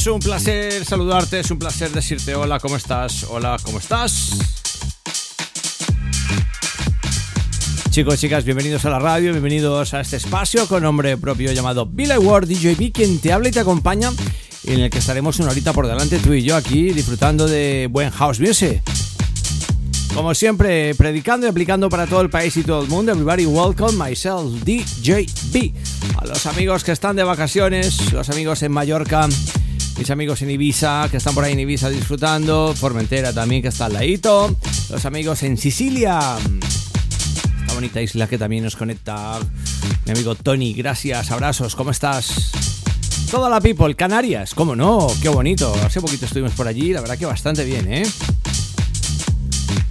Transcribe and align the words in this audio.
Es 0.00 0.06
un 0.06 0.18
placer 0.18 0.82
saludarte, 0.86 1.40
es 1.40 1.50
un 1.50 1.58
placer 1.58 1.90
decirte 1.90 2.34
hola, 2.34 2.58
¿cómo 2.58 2.76
estás? 2.76 3.24
Hola, 3.24 3.58
¿cómo 3.62 3.80
estás? 3.80 4.30
Chicos, 7.90 8.18
chicas, 8.18 8.46
bienvenidos 8.46 8.82
a 8.86 8.88
la 8.88 8.98
radio, 8.98 9.32
bienvenidos 9.32 9.92
a 9.92 10.00
este 10.00 10.16
espacio 10.16 10.66
con 10.68 10.84
nombre 10.84 11.18
propio 11.18 11.52
llamado 11.52 11.84
Billy 11.84 12.16
Ward 12.16 12.48
DJB, 12.48 12.92
quien 12.92 13.18
te 13.18 13.30
habla 13.30 13.50
y 13.50 13.52
te 13.52 13.60
acompaña, 13.60 14.10
en 14.64 14.80
el 14.80 14.88
que 14.88 15.00
estaremos 15.00 15.38
una 15.38 15.50
horita 15.50 15.74
por 15.74 15.86
delante 15.86 16.18
tú 16.18 16.32
y 16.32 16.44
yo 16.44 16.56
aquí 16.56 16.94
disfrutando 16.94 17.46
de 17.46 17.86
buen 17.90 18.08
house 18.08 18.40
music. 18.40 18.80
Como 20.14 20.34
siempre, 20.34 20.94
predicando 20.94 21.46
y 21.46 21.50
aplicando 21.50 21.90
para 21.90 22.06
todo 22.06 22.22
el 22.22 22.30
país 22.30 22.56
y 22.56 22.62
todo 22.62 22.82
el 22.82 22.88
mundo. 22.88 23.12
Everybody 23.12 23.44
welcome 23.44 24.02
myself, 24.02 24.64
DJB. 24.64 25.74
A 26.16 26.26
los 26.26 26.46
amigos 26.46 26.84
que 26.84 26.92
están 26.92 27.16
de 27.16 27.22
vacaciones, 27.22 28.12
los 28.14 28.30
amigos 28.30 28.62
en 28.62 28.72
Mallorca, 28.72 29.28
mis 30.00 30.08
amigos 30.08 30.40
en 30.40 30.50
Ibiza, 30.50 31.08
que 31.10 31.18
están 31.18 31.34
por 31.34 31.44
ahí 31.44 31.52
en 31.52 31.60
Ibiza 31.60 31.90
disfrutando, 31.90 32.74
Formentera 32.74 33.34
también, 33.34 33.60
que 33.60 33.68
está 33.68 33.84
al 33.84 33.92
ladito, 33.92 34.56
los 34.88 35.04
amigos 35.04 35.42
en 35.42 35.58
Sicilia, 35.58 36.38
esta 37.60 37.74
bonita 37.74 38.00
isla 38.00 38.26
que 38.26 38.38
también 38.38 38.64
nos 38.64 38.76
conecta, 38.76 39.38
mi 40.06 40.12
amigo 40.12 40.34
Tony, 40.36 40.72
gracias, 40.72 41.30
abrazos, 41.30 41.76
¿cómo 41.76 41.90
estás? 41.90 42.50
Toda 43.30 43.50
la 43.50 43.60
people, 43.60 43.94
Canarias, 43.94 44.54
¿cómo 44.54 44.74
no? 44.74 45.06
Qué 45.20 45.28
bonito, 45.28 45.74
hace 45.84 46.00
poquito 46.00 46.24
estuvimos 46.24 46.52
por 46.52 46.66
allí, 46.66 46.94
la 46.94 47.02
verdad 47.02 47.18
que 47.18 47.26
bastante 47.26 47.66
bien, 47.66 47.92
¿eh? 47.92 48.06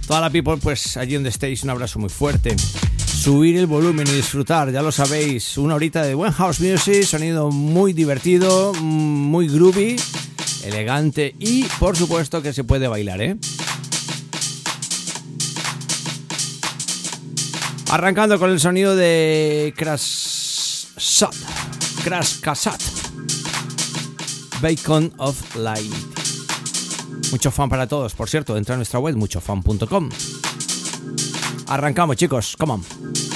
Toda 0.08 0.20
la 0.20 0.30
people, 0.30 0.56
pues 0.56 0.96
allí 0.96 1.14
donde 1.14 1.28
estéis, 1.28 1.62
un 1.62 1.70
abrazo 1.70 2.00
muy 2.00 2.08
fuerte. 2.08 2.56
Subir 3.20 3.58
el 3.58 3.66
volumen 3.66 4.08
y 4.08 4.12
disfrutar, 4.12 4.72
ya 4.72 4.80
lo 4.80 4.90
sabéis, 4.90 5.58
una 5.58 5.74
horita 5.74 6.02
de 6.02 6.14
buen 6.14 6.32
house 6.32 6.58
music, 6.58 7.02
sonido 7.04 7.50
muy 7.50 7.92
divertido, 7.92 8.72
muy 8.72 9.46
groovy, 9.46 9.96
elegante 10.64 11.34
y 11.38 11.64
por 11.78 11.98
supuesto 11.98 12.40
que 12.40 12.54
se 12.54 12.64
puede 12.64 12.88
bailar, 12.88 13.20
¿eh? 13.20 13.36
Arrancando 17.90 18.38
con 18.38 18.48
el 18.48 18.58
sonido 18.58 18.96
de 18.96 19.74
Crash 19.76 20.86
Shot, 20.96 21.34
Crash 22.02 22.40
Casat, 22.40 22.80
Bacon 24.62 25.12
of 25.18 25.56
Light. 25.56 25.92
Mucho 27.32 27.50
fan 27.50 27.68
para 27.68 27.86
todos, 27.86 28.14
por 28.14 28.30
cierto, 28.30 28.56
entra 28.56 28.76
a 28.76 28.78
nuestra 28.78 28.98
web 28.98 29.14
muchofan.com. 29.14 30.08
Arrancamos, 31.70 32.16
chicos, 32.16 32.56
come 32.58 32.72
on. 32.72 33.29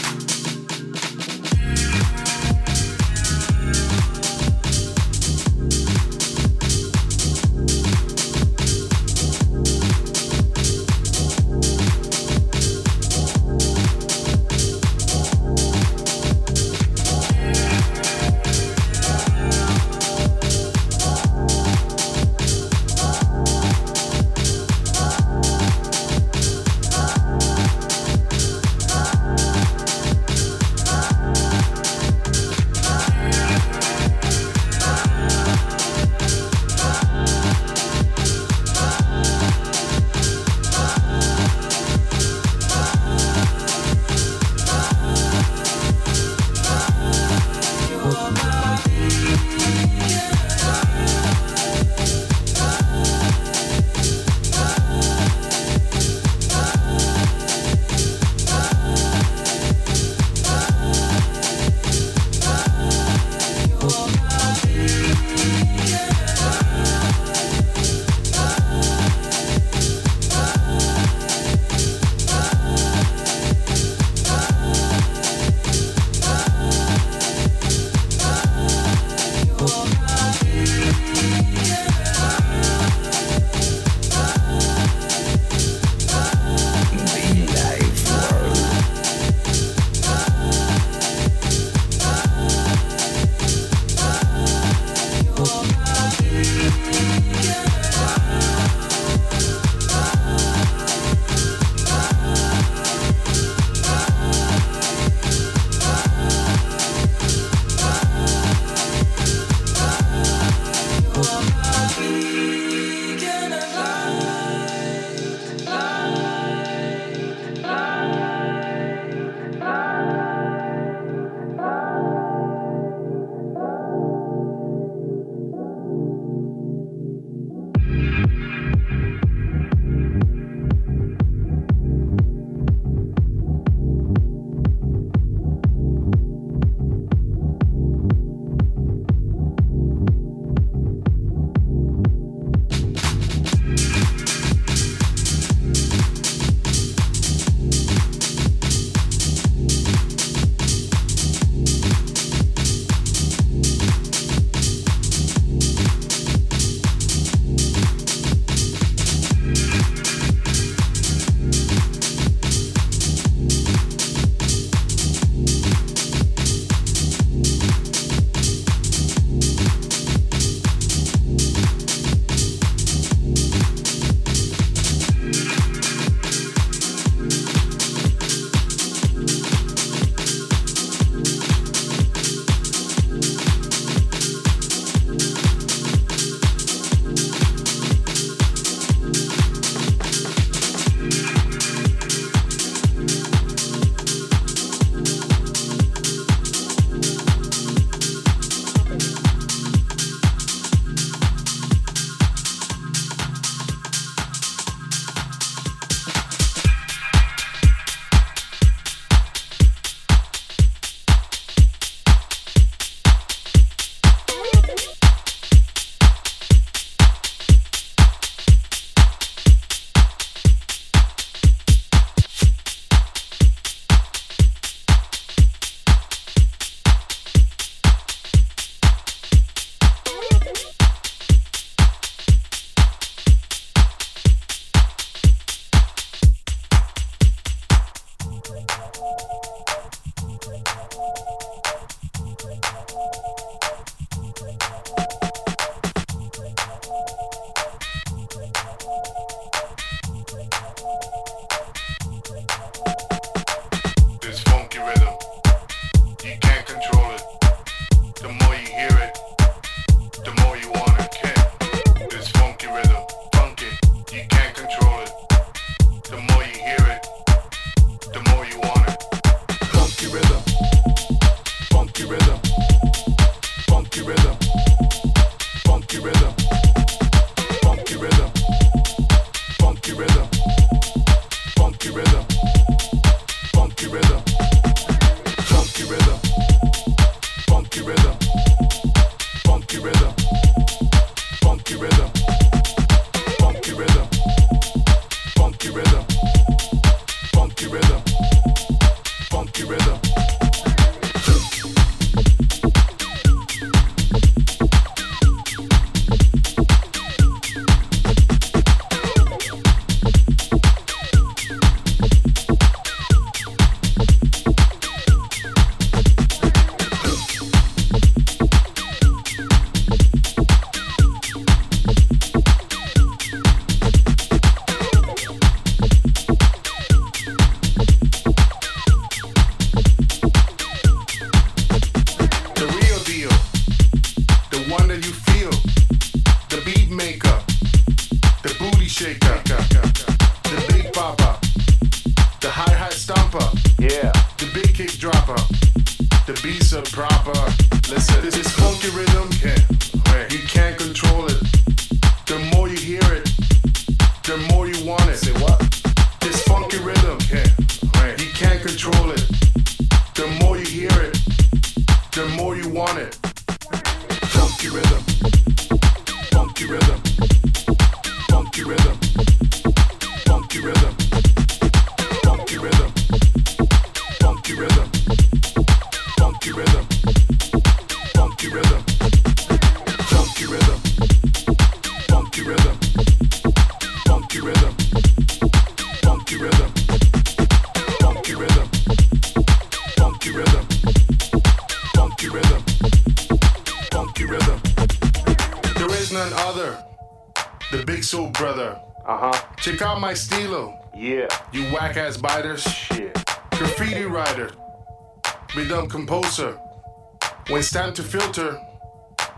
Time 407.85 407.93
to 407.93 408.03
filter, 408.03 408.59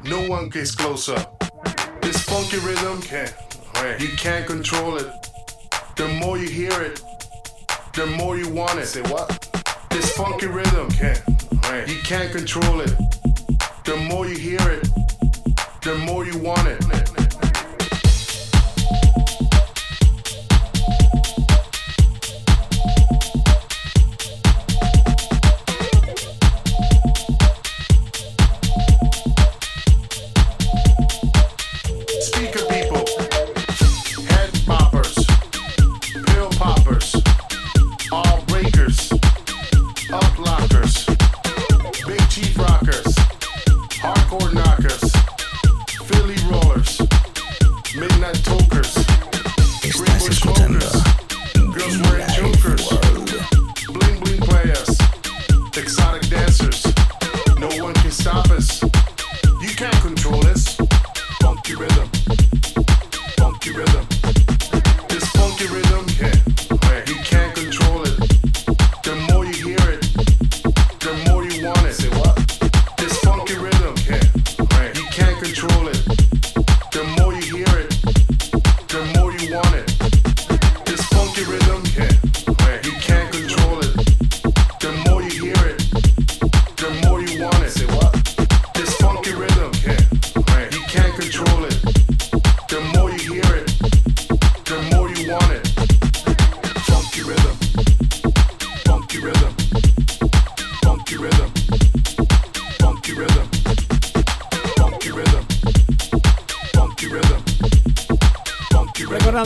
no 0.04 0.20
one 0.28 0.48
gets 0.48 0.72
closer. 0.72 1.16
This 2.00 2.22
funky 2.22 2.58
rhythm, 2.58 3.02
can't, 3.02 3.34
you 4.00 4.16
can't 4.16 4.46
control 4.46 4.98
it. 4.98 5.08
The 5.96 6.06
more 6.20 6.38
you 6.38 6.48
hear 6.48 6.80
it, 6.80 7.02
the 7.94 8.06
more 8.06 8.38
you 8.38 8.48
want 8.48 8.78
it. 8.78 8.86
Say 8.86 9.02
what? 9.10 9.28
This 9.90 10.12
funky 10.12 10.46
rhythm, 10.46 10.88
can't, 10.90 11.20
you 11.88 11.98
can't 12.04 12.30
control 12.30 12.82
it. 12.82 12.94
The 13.84 13.96
more 14.08 14.28
you 14.28 14.38
hear 14.38 14.70
it, 14.70 14.88
the 15.82 15.96
more 16.06 16.24
you 16.24 16.38
want 16.38 16.68
it. 16.68 17.25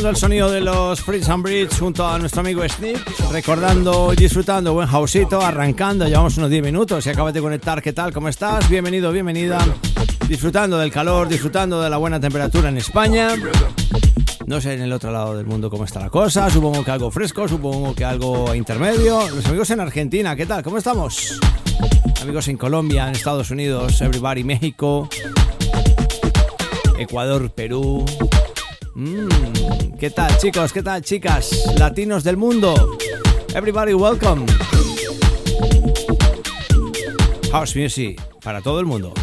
El 0.09 0.17
sonido 0.17 0.51
de 0.51 0.63
los 0.63 1.01
Fritz 1.03 1.29
and 1.29 1.43
Bridge 1.43 1.79
junto 1.79 2.07
a 2.07 2.19
nuestro 2.19 2.41
amigo 2.41 2.67
Sneak, 2.67 3.31
recordando 3.31 4.13
y 4.15 4.17
disfrutando 4.17 4.73
buen 4.73 4.89
houseito, 4.89 5.41
arrancando, 5.43 6.07
llevamos 6.07 6.39
unos 6.39 6.49
10 6.49 6.63
minutos 6.63 7.05
y 7.07 7.11
acabas 7.11 7.35
de 7.35 7.41
conectar, 7.41 7.83
¿qué 7.83 7.93
tal? 7.93 8.13
¿Cómo 8.13 8.29
estás? 8.29 8.69
Bienvenido, 8.71 9.13
bienvenida. 9.13 9.59
Disfrutando 10.27 10.79
del 10.79 10.91
calor, 10.91 11.29
disfrutando 11.29 11.83
de 11.83 11.91
la 11.91 11.99
buena 11.99 12.19
temperatura 12.19 12.71
en 12.71 12.79
España. 12.79 13.35
No 14.47 14.61
sé 14.61 14.73
en 14.75 14.83
el 14.83 14.93
otro 14.93 15.13
lado 15.13 15.37
del 15.37 15.45
mundo 15.45 15.69
cómo 15.69 15.85
está 15.85 16.01
la 16.01 16.09
cosa, 16.09 16.49
supongo 16.49 16.83
que 16.83 16.91
algo 16.91 17.11
fresco, 17.11 17.47
supongo 17.47 17.95
que 17.95 18.05
algo 18.05 18.55
intermedio. 18.55 19.29
Los 19.29 19.45
amigos 19.47 19.71
en 19.71 19.81
Argentina, 19.81 20.35
¿qué 20.35 20.47
tal? 20.47 20.63
¿Cómo 20.63 20.79
estamos? 20.79 21.39
Amigos 22.23 22.49
en 22.49 22.57
Colombia, 22.57 23.07
en 23.07 23.13
Estados 23.13 23.51
Unidos, 23.51 24.01
everybody, 24.01 24.45
México, 24.45 25.09
Ecuador, 26.99 27.51
Perú, 27.51 28.07
Mmm, 28.95 29.29
¿qué 30.01 30.11
tal 30.11 30.37
chicos? 30.39 30.73
¿Qué 30.73 30.83
tal 30.83 31.03
chicas? 31.03 31.75
Latinos 31.79 32.25
del 32.25 32.37
mundo. 32.37 32.99
Everybody 33.55 33.95
welcome. 33.95 34.47
House 37.53 37.77
Music 37.77 38.21
para 38.43 38.61
todo 38.61 38.81
el 38.81 38.87
mundo. 38.87 39.15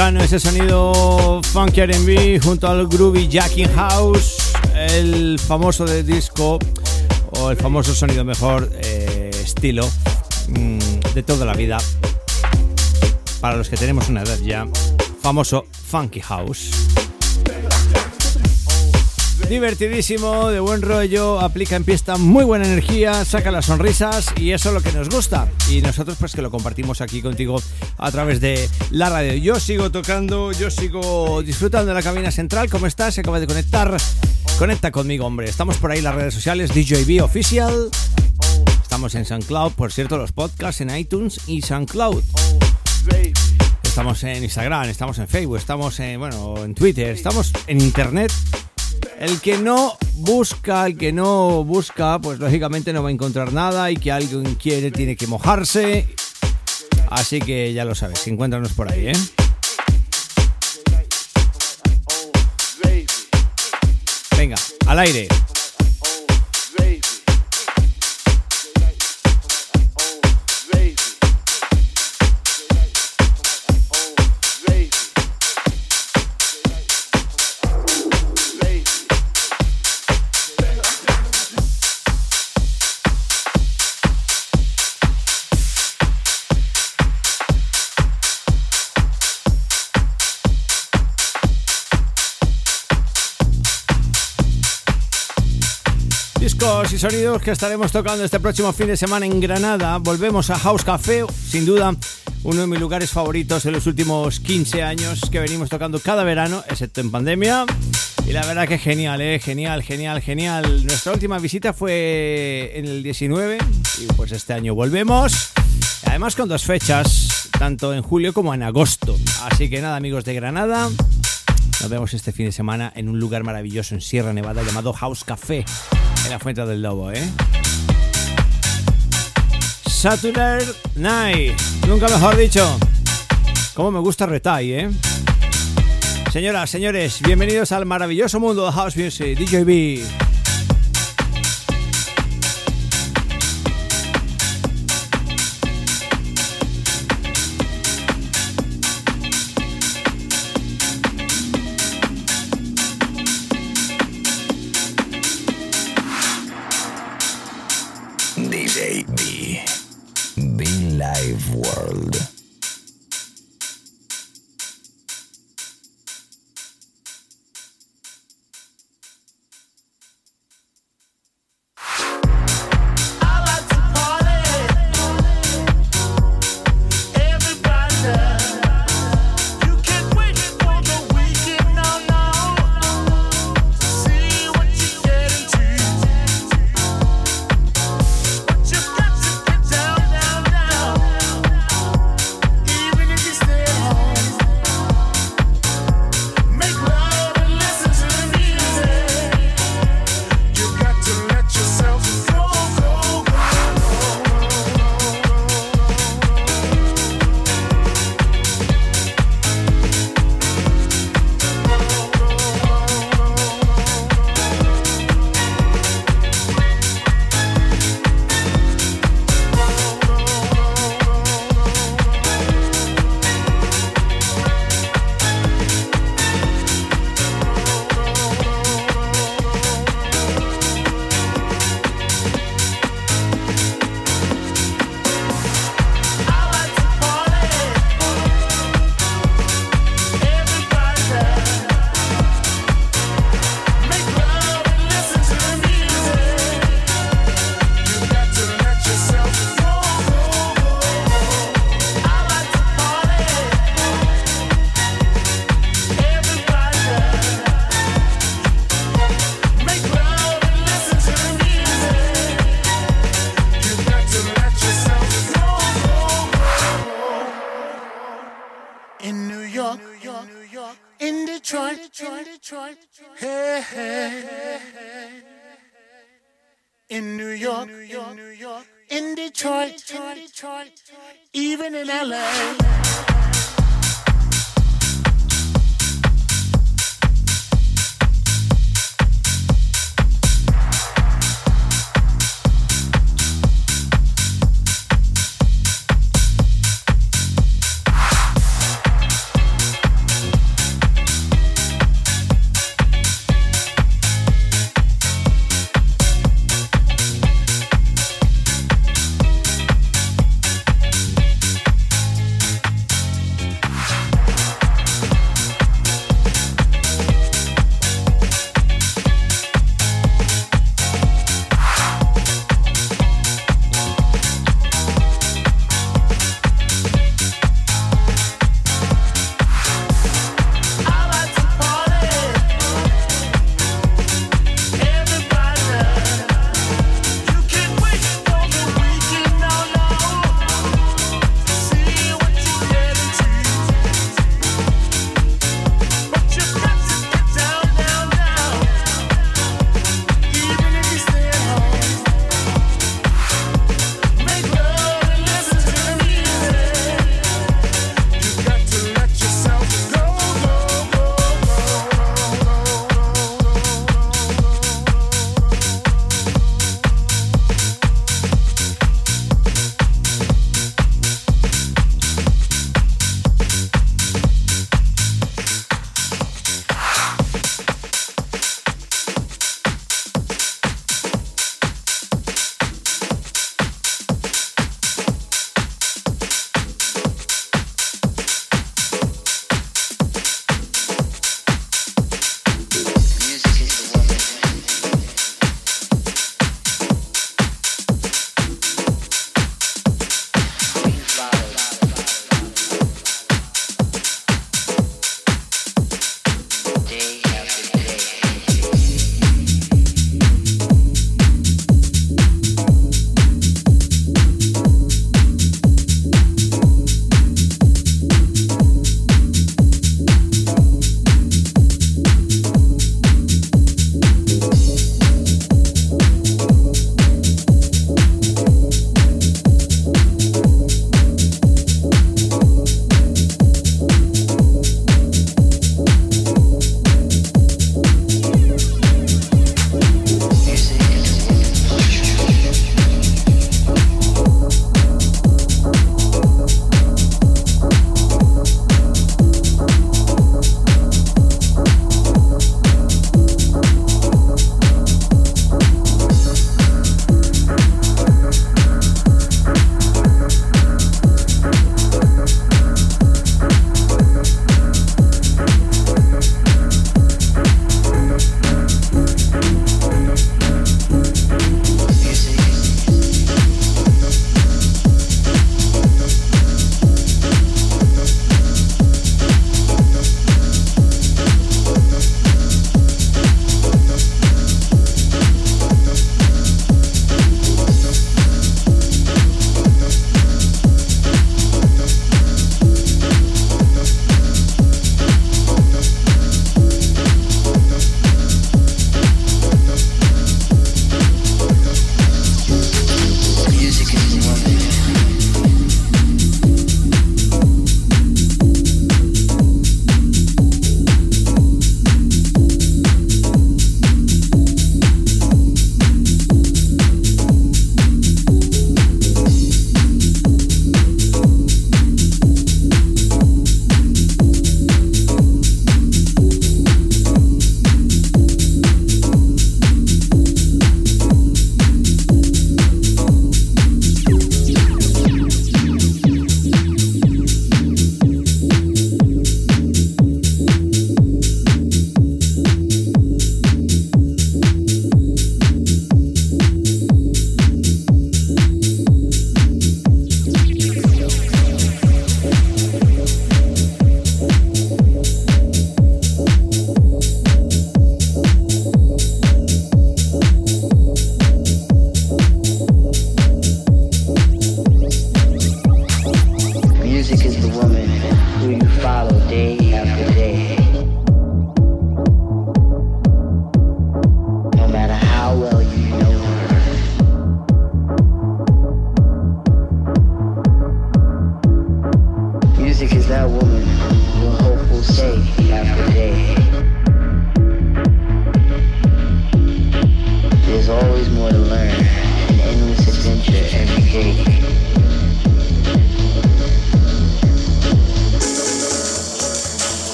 Ese 0.00 0.40
sonido 0.40 1.42
funky 1.42 1.82
R&B 1.82 2.40
junto 2.42 2.66
al 2.66 2.88
groovy 2.88 3.28
Jacking 3.28 3.68
House, 3.74 4.54
el 4.74 5.38
famoso 5.38 5.84
de 5.84 6.02
disco 6.02 6.58
o 7.32 7.50
el 7.50 7.58
famoso 7.58 7.94
sonido 7.94 8.24
mejor 8.24 8.70
eh, 8.82 9.30
estilo 9.30 9.86
mm, 10.48 10.78
de 11.14 11.22
toda 11.22 11.44
la 11.44 11.52
vida. 11.52 11.76
Para 13.42 13.56
los 13.56 13.68
que 13.68 13.76
tenemos 13.76 14.08
una 14.08 14.22
edad 14.22 14.38
ya, 14.38 14.66
famoso 15.20 15.66
funky 15.70 16.20
house. 16.20 16.70
Divertidísimo, 19.50 20.48
de 20.48 20.60
buen 20.60 20.80
rollo, 20.80 21.40
aplica 21.40 21.74
en 21.74 21.84
pista 21.84 22.16
muy 22.16 22.44
buena 22.44 22.66
energía, 22.66 23.24
saca 23.24 23.50
las 23.50 23.66
sonrisas 23.66 24.32
y 24.36 24.52
eso 24.52 24.68
es 24.68 24.74
lo 24.76 24.80
que 24.80 24.92
nos 24.92 25.08
gusta. 25.08 25.48
Y 25.68 25.82
nosotros 25.82 26.16
pues 26.20 26.34
que 26.34 26.40
lo 26.40 26.50
compartimos 26.50 27.00
aquí 27.00 27.20
contigo 27.20 27.60
a 28.00 28.10
través 28.10 28.40
de 28.40 28.68
la 28.90 29.10
radio. 29.10 29.34
Yo 29.34 29.60
sigo 29.60 29.90
tocando, 29.90 30.52
yo 30.52 30.70
sigo 30.70 31.42
disfrutando 31.42 31.88
de 31.88 31.94
la 31.94 32.02
cabina 32.02 32.30
central. 32.30 32.70
¿Cómo 32.70 32.86
estás? 32.86 33.14
Se 33.14 33.20
acaba 33.20 33.38
de 33.38 33.46
conectar. 33.46 33.96
Conecta 34.58 34.90
conmigo, 34.90 35.26
hombre. 35.26 35.48
Estamos 35.48 35.76
por 35.76 35.92
ahí 35.92 35.98
en 35.98 36.04
las 36.04 36.14
redes 36.14 36.34
sociales, 36.34 36.70
DJB 36.74 37.22
Official. 37.22 37.90
Estamos 38.82 39.14
en 39.14 39.24
SoundCloud, 39.24 39.72
por 39.72 39.92
cierto, 39.92 40.16
los 40.16 40.32
podcasts 40.32 40.80
en 40.80 40.96
iTunes 40.96 41.40
y 41.46 41.62
SoundCloud. 41.62 42.22
Estamos 43.82 44.22
en 44.24 44.42
Instagram, 44.42 44.88
estamos 44.88 45.18
en 45.18 45.28
Facebook, 45.28 45.56
estamos 45.56 46.00
en, 46.00 46.18
bueno, 46.18 46.64
en 46.64 46.74
Twitter, 46.74 47.08
estamos 47.10 47.52
en 47.66 47.80
Internet 47.80 48.32
el 49.20 49.38
que 49.40 49.58
no 49.58 49.98
busca, 50.14 50.86
el 50.86 50.96
que 50.96 51.12
no 51.12 51.62
busca, 51.62 52.18
pues 52.20 52.38
lógicamente 52.38 52.92
no 52.92 53.02
va 53.02 53.10
a 53.10 53.12
encontrar 53.12 53.52
nada 53.52 53.90
y 53.90 53.96
que 53.96 54.10
alguien 54.10 54.54
quiere 54.54 54.90
tiene 54.90 55.14
que 55.14 55.26
mojarse. 55.26 56.08
Así 57.10 57.40
que 57.40 57.72
ya 57.72 57.84
lo 57.84 57.94
sabes, 57.94 58.26
encuéntranos 58.28 58.72
por 58.72 58.90
ahí, 58.90 59.08
¿eh? 59.08 59.12
Venga, 64.38 64.56
al 64.86 64.98
aire. 65.00 65.28
Y 96.92 96.98
sonidos 96.98 97.42
que 97.42 97.50
estaremos 97.50 97.92
tocando 97.92 98.24
este 98.24 98.40
próximo 98.40 98.72
fin 98.72 98.88
de 98.88 98.96
semana 98.96 99.26
en 99.26 99.38
Granada. 99.38 99.98
Volvemos 99.98 100.50
a 100.50 100.58
House 100.58 100.82
Café, 100.82 101.24
sin 101.28 101.64
duda 101.64 101.94
uno 102.42 102.60
de 102.62 102.66
mis 102.66 102.80
lugares 102.80 103.10
favoritos 103.10 103.64
en 103.66 103.72
los 103.72 103.86
últimos 103.86 104.40
15 104.40 104.82
años 104.82 105.20
que 105.30 105.38
venimos 105.38 105.68
tocando 105.68 106.00
cada 106.00 106.24
verano, 106.24 106.64
excepto 106.68 107.00
en 107.00 107.10
pandemia. 107.10 107.66
Y 108.26 108.32
la 108.32 108.44
verdad 108.46 108.66
que 108.66 108.78
genial, 108.78 109.20
¿eh? 109.20 109.38
genial, 109.38 109.82
genial, 109.82 110.20
genial. 110.20 110.86
Nuestra 110.86 111.12
última 111.12 111.38
visita 111.38 111.72
fue 111.72 112.72
en 112.74 112.86
el 112.86 113.02
19 113.02 113.58
y 113.98 114.06
pues 114.14 114.32
este 114.32 114.54
año 114.54 114.74
volvemos. 114.74 115.52
Además 116.06 116.34
con 116.34 116.48
dos 116.48 116.64
fechas, 116.64 117.50
tanto 117.58 117.94
en 117.94 118.02
julio 118.02 118.32
como 118.32 118.52
en 118.54 118.62
agosto. 118.62 119.16
Así 119.42 119.70
que 119.70 119.80
nada 119.80 119.96
amigos 119.96 120.24
de 120.24 120.34
Granada, 120.34 120.88
nos 121.80 121.88
vemos 121.88 122.12
este 122.14 122.32
fin 122.32 122.46
de 122.46 122.52
semana 122.52 122.92
en 122.94 123.08
un 123.08 123.18
lugar 123.18 123.42
maravilloso 123.42 123.94
en 123.94 124.00
Sierra 124.00 124.32
Nevada 124.32 124.62
llamado 124.62 124.92
House 124.92 125.24
Café, 125.24 125.64
en 126.24 126.30
la 126.30 126.38
Fuente 126.38 126.64
del 126.64 126.82
Lobo, 126.82 127.10
¿eh? 127.12 127.28
Saturday 129.86 130.64
Night, 130.96 131.60
nunca 131.86 132.08
mejor 132.08 132.36
dicho. 132.36 132.78
Como 133.74 133.90
me 133.90 134.00
gusta 134.00 134.26
Retay, 134.26 134.72
¿eh? 134.72 134.90
Señoras, 136.32 136.70
señores, 136.70 137.20
bienvenidos 137.22 137.72
al 137.72 137.86
maravilloso 137.86 138.38
mundo 138.40 138.66
de 138.66 138.72
House 138.72 138.96
Music, 138.96 139.38
DJB. 139.38 140.29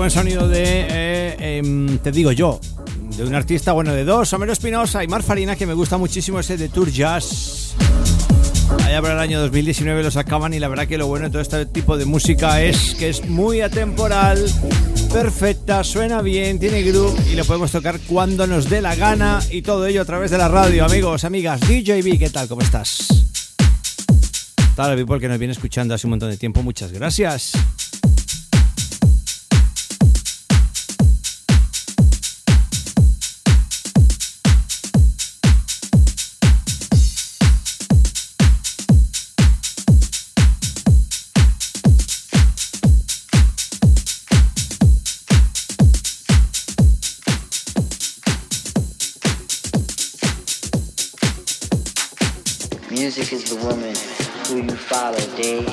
Buen 0.00 0.10
sonido 0.10 0.48
de, 0.48 0.86
eh, 0.88 1.58
em, 1.58 1.98
te 1.98 2.10
digo 2.10 2.32
yo, 2.32 2.58
de 3.18 3.22
un 3.22 3.34
artista, 3.34 3.72
bueno, 3.72 3.92
de 3.92 4.06
dos, 4.06 4.32
Homero 4.32 4.50
Espinosa 4.50 5.04
y 5.04 5.08
Mar 5.08 5.22
Farina, 5.22 5.56
que 5.56 5.66
me 5.66 5.74
gusta 5.74 5.98
muchísimo 5.98 6.40
ese 6.40 6.56
de 6.56 6.70
Tour 6.70 6.90
Jazz. 6.90 7.74
Allá 8.82 9.02
para 9.02 9.12
el 9.12 9.20
año 9.20 9.38
2019 9.40 10.02
lo 10.02 10.10
sacaban 10.10 10.54
y 10.54 10.58
la 10.58 10.68
verdad 10.68 10.88
que 10.88 10.96
lo 10.96 11.06
bueno 11.06 11.26
de 11.26 11.30
todo 11.30 11.42
este 11.42 11.66
tipo 11.66 11.98
de 11.98 12.06
música 12.06 12.62
es 12.62 12.94
que 12.94 13.10
es 13.10 13.28
muy 13.28 13.60
atemporal, 13.60 14.42
perfecta, 15.12 15.84
suena 15.84 16.22
bien, 16.22 16.58
tiene 16.58 16.82
groove 16.82 17.20
y 17.30 17.36
lo 17.36 17.44
podemos 17.44 17.70
tocar 17.70 18.00
cuando 18.06 18.46
nos 18.46 18.70
dé 18.70 18.80
la 18.80 18.94
gana 18.94 19.42
y 19.50 19.60
todo 19.60 19.84
ello 19.84 20.00
a 20.00 20.06
través 20.06 20.30
de 20.30 20.38
la 20.38 20.48
radio. 20.48 20.86
Amigos, 20.86 21.24
amigas, 21.24 21.60
DJB, 21.60 22.18
¿qué 22.18 22.30
tal? 22.32 22.48
¿Cómo 22.48 22.62
estás? 22.62 23.06
Tal 24.74 24.96
people 24.96 25.20
que 25.20 25.28
nos 25.28 25.38
viene 25.38 25.52
escuchando 25.52 25.92
hace 25.92 26.06
un 26.06 26.12
montón 26.12 26.30
de 26.30 26.38
tiempo, 26.38 26.62
muchas 26.62 26.90
gracias. 26.90 27.52
dollar 55.10 55.36
day. 55.36 55.69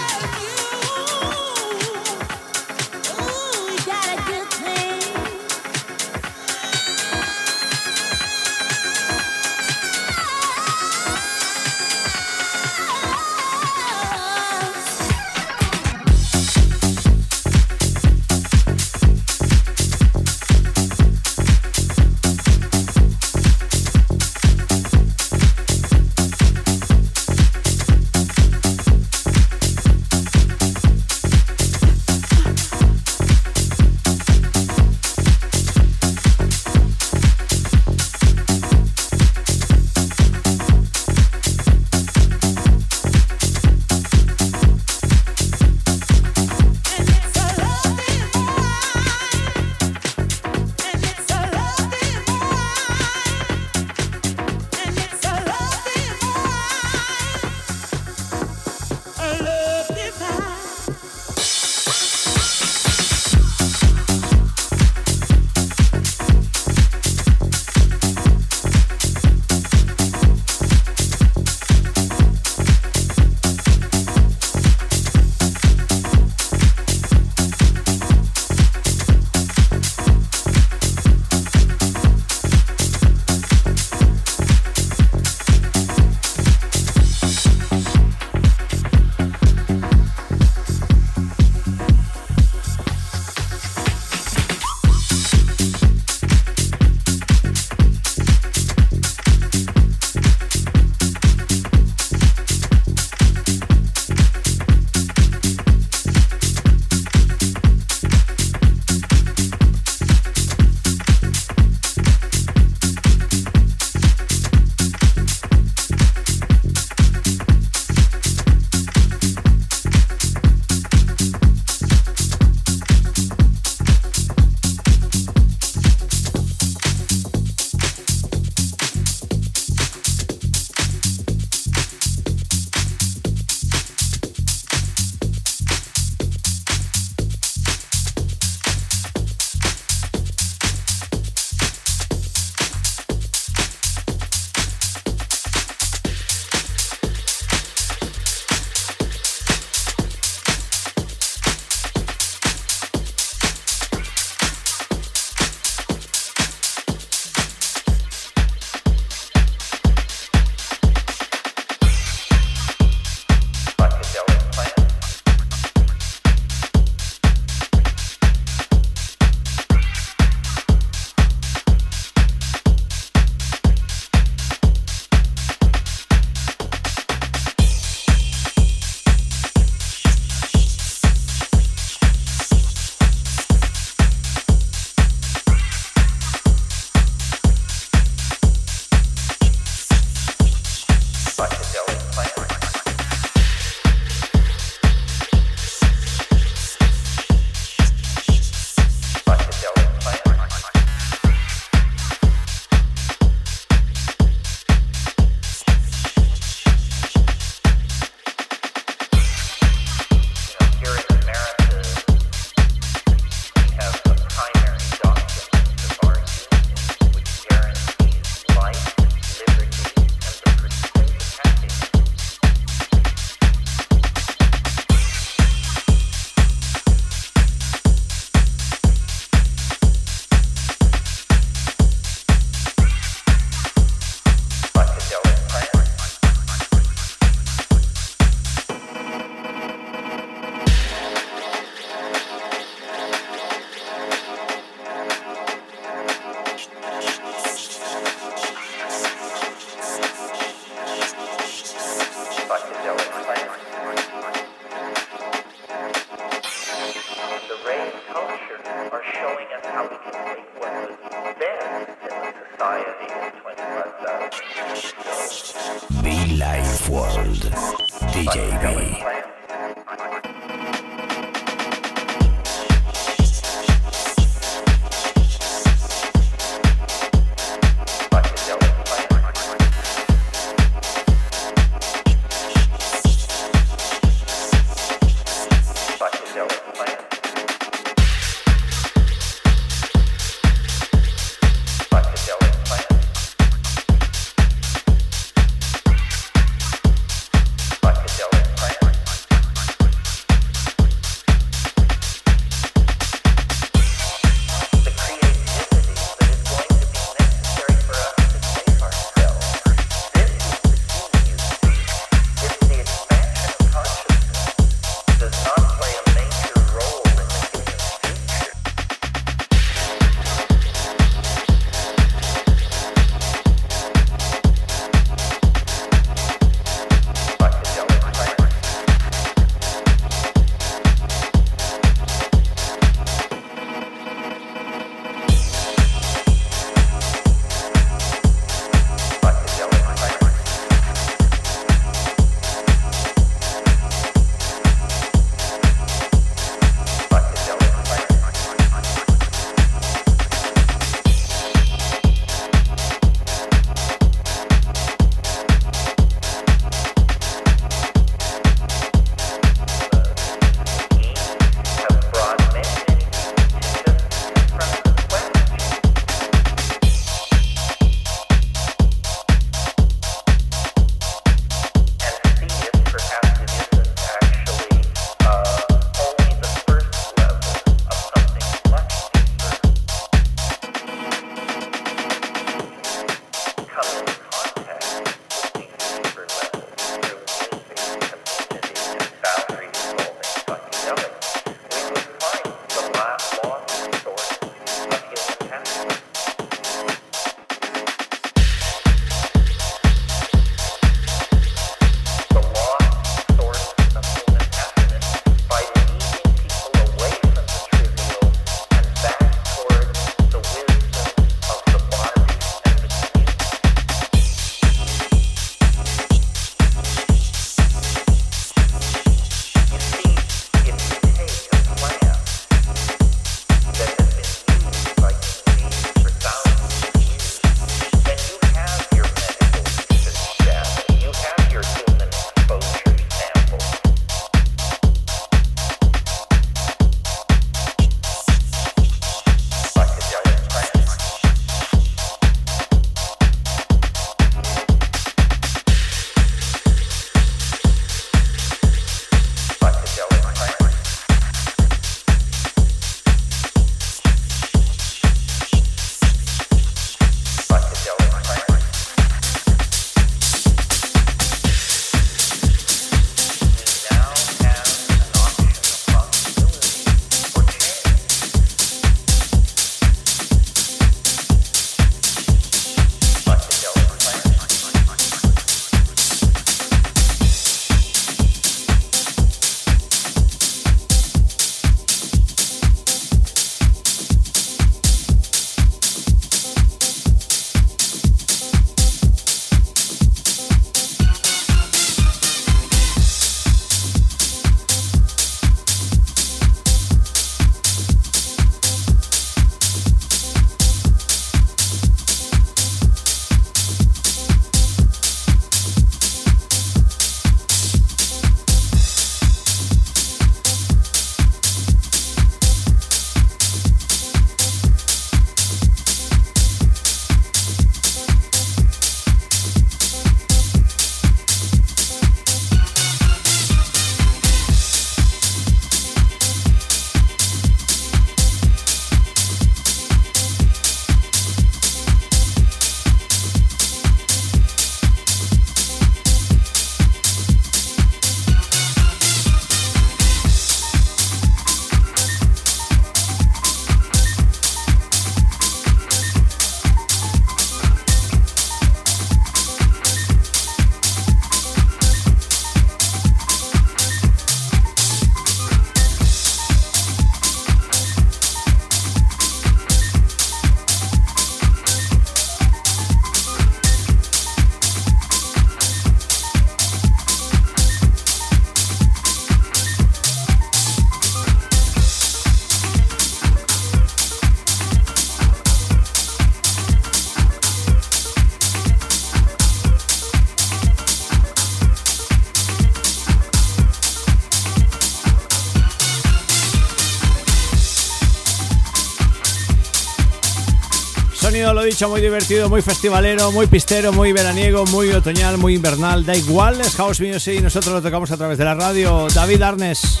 Dicho, 591.74 591.88
muy 591.88 592.00
divertido, 592.00 592.48
muy 592.48 592.62
festivalero, 592.62 593.32
muy 593.32 593.48
pistero, 593.48 593.92
muy 593.92 594.12
veraniego, 594.12 594.64
muy 594.66 594.90
otoñal, 594.90 595.38
muy 595.38 595.56
invernal. 595.56 596.06
Da 596.06 596.14
igual, 596.14 596.60
es 596.60 596.76
House 596.76 597.00
Music 597.00 597.34
y 597.40 597.40
nosotros 597.40 597.74
lo 597.74 597.82
tocamos 597.82 598.12
a 598.12 598.16
través 598.16 598.38
de 598.38 598.44
la 598.44 598.54
radio. 598.54 599.08
David 599.12 599.42
Arnes. 599.42 600.00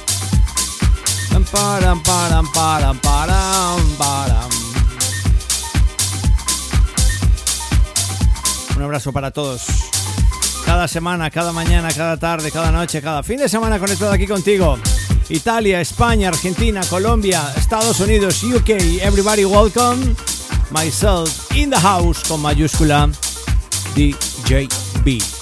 Un 8.76 8.82
abrazo 8.82 9.12
para 9.12 9.32
todos. 9.32 9.66
Cada 10.64 10.86
semana, 10.86 11.28
cada 11.30 11.50
mañana, 11.50 11.88
cada 11.92 12.16
tarde, 12.18 12.52
cada 12.52 12.70
noche, 12.70 13.02
cada 13.02 13.24
fin 13.24 13.38
de 13.38 13.48
semana 13.48 13.80
conectado 13.80 14.12
aquí 14.12 14.28
contigo. 14.28 14.78
Italia, 15.28 15.80
España, 15.80 16.28
Argentina, 16.28 16.82
Colombia, 16.88 17.52
Estados 17.56 17.98
Unidos, 17.98 18.44
UK, 18.44 18.70
everybody 19.02 19.44
welcome. 19.44 20.14
Myself 20.70 21.54
in 21.56 21.70
the 21.70 21.78
house 21.78 22.22
con 22.28 22.40
mayúscula 22.40 23.08
DJB. 23.94 25.33